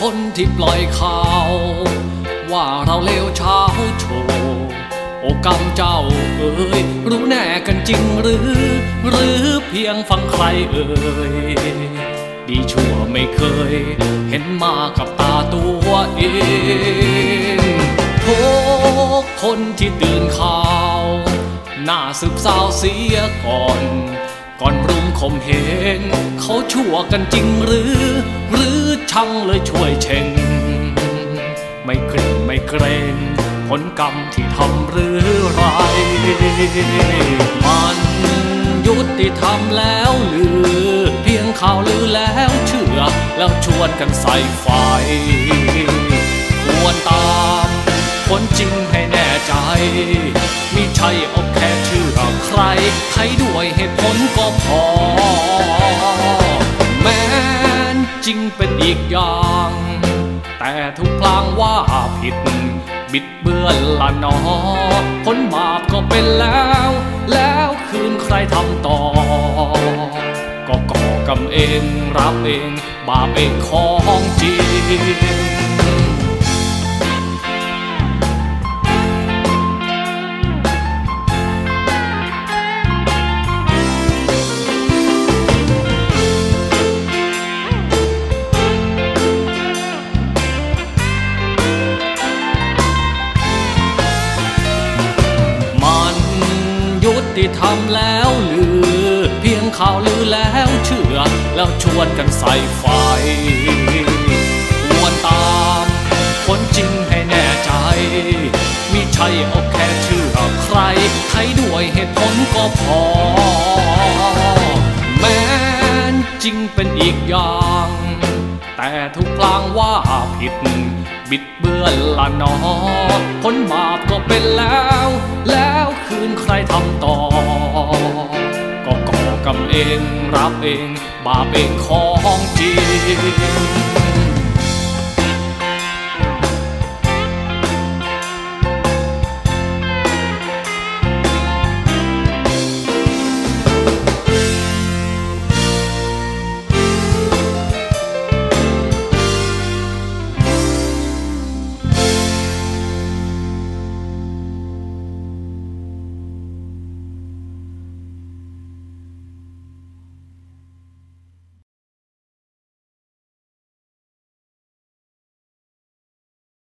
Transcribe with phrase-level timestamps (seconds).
[0.00, 1.50] คนที่ปล่อยข่าว
[2.52, 3.60] ว่าเราเลวเช้า
[4.00, 4.66] โชว์
[5.20, 5.98] โอกรรมเจ้า
[6.36, 8.48] เอ๋ยรู้แน่กันจริงหรือ
[9.10, 10.86] หรือเพียงฟังใครเอ่
[11.32, 11.34] ย
[12.48, 13.74] ดีชั่วไม่เคย
[14.30, 16.22] เห็นมากับตาตัวเอ
[17.56, 17.58] ง
[18.24, 18.42] ทุ
[19.20, 20.62] กคนที่ตื่นข่า
[21.00, 21.02] ว
[21.84, 23.80] หน้าสืบสาวเสียก่อน
[24.60, 25.48] ก่อนรุมข่มเห
[25.98, 26.00] ง
[26.40, 27.94] เขาชั่วกันจริงหรือ
[28.50, 28.79] หรือ
[29.10, 30.26] ช่างเลยช่วยเชง
[31.84, 33.14] ไม่เกรงไม่เกรง
[33.68, 35.18] ผลกรรมที่ทำหรือ
[35.54, 35.62] ไร
[37.66, 37.96] มัน
[38.86, 40.46] ยุติธรรมแล้วหรื
[40.88, 42.98] อ เพียงข่าวลือแล้วเชื่อ
[43.36, 44.66] แล้วชวนกันใส่ไฟ
[46.64, 47.68] ควรตาม
[48.28, 49.52] คนจริงให้แน่ใจ
[50.74, 52.60] มิใช่เอาแค่เชื่อใคร
[53.12, 55.79] ใครด้วยเหตุผลก็พอ
[58.56, 59.70] เป็นอีกอย่าง
[60.58, 61.74] แต่ทุกพลางว่า
[62.18, 62.34] ผิด
[63.12, 64.36] บิดเบือนละนอ
[65.24, 66.90] ผลบาปก็เป็นแล้ว
[67.32, 68.98] แล้วคืนใครทำต่อ
[70.68, 71.82] ก็ก่อกรรมเอง
[72.18, 72.70] รับเอง
[73.08, 73.88] บาปเองขอ
[74.20, 74.54] งจริ
[75.56, 75.59] ง
[97.36, 98.64] ติธรรมแล้วหรื
[99.04, 101.18] อ เพียงข่าวลือแล้วเชื่อ
[101.56, 102.84] แล้วชวนกันใส่ไฟ
[104.90, 105.86] ควรตาม
[106.46, 107.70] คนจริงให้แน่ใจ
[108.92, 110.78] มิใช่เอาแค่เชื่อใคร
[111.30, 113.02] ใครด้วยเหตุผลก็พอ
[115.18, 115.40] แม้
[116.12, 117.88] นจริงเป็นอีกอย่าง
[118.76, 119.92] แต่ทุกพลางว่า
[120.38, 120.54] ผิด
[121.30, 122.54] บิดเบือนละนอ
[123.42, 125.08] ผลบาปก็เป็นแล้ว
[125.50, 125.69] แล้ว
[126.28, 127.16] นใครทำต่อ
[128.84, 130.00] ก็ก่อกรรมเอง
[130.34, 130.88] รับเอง
[131.26, 132.02] บาปเองขอ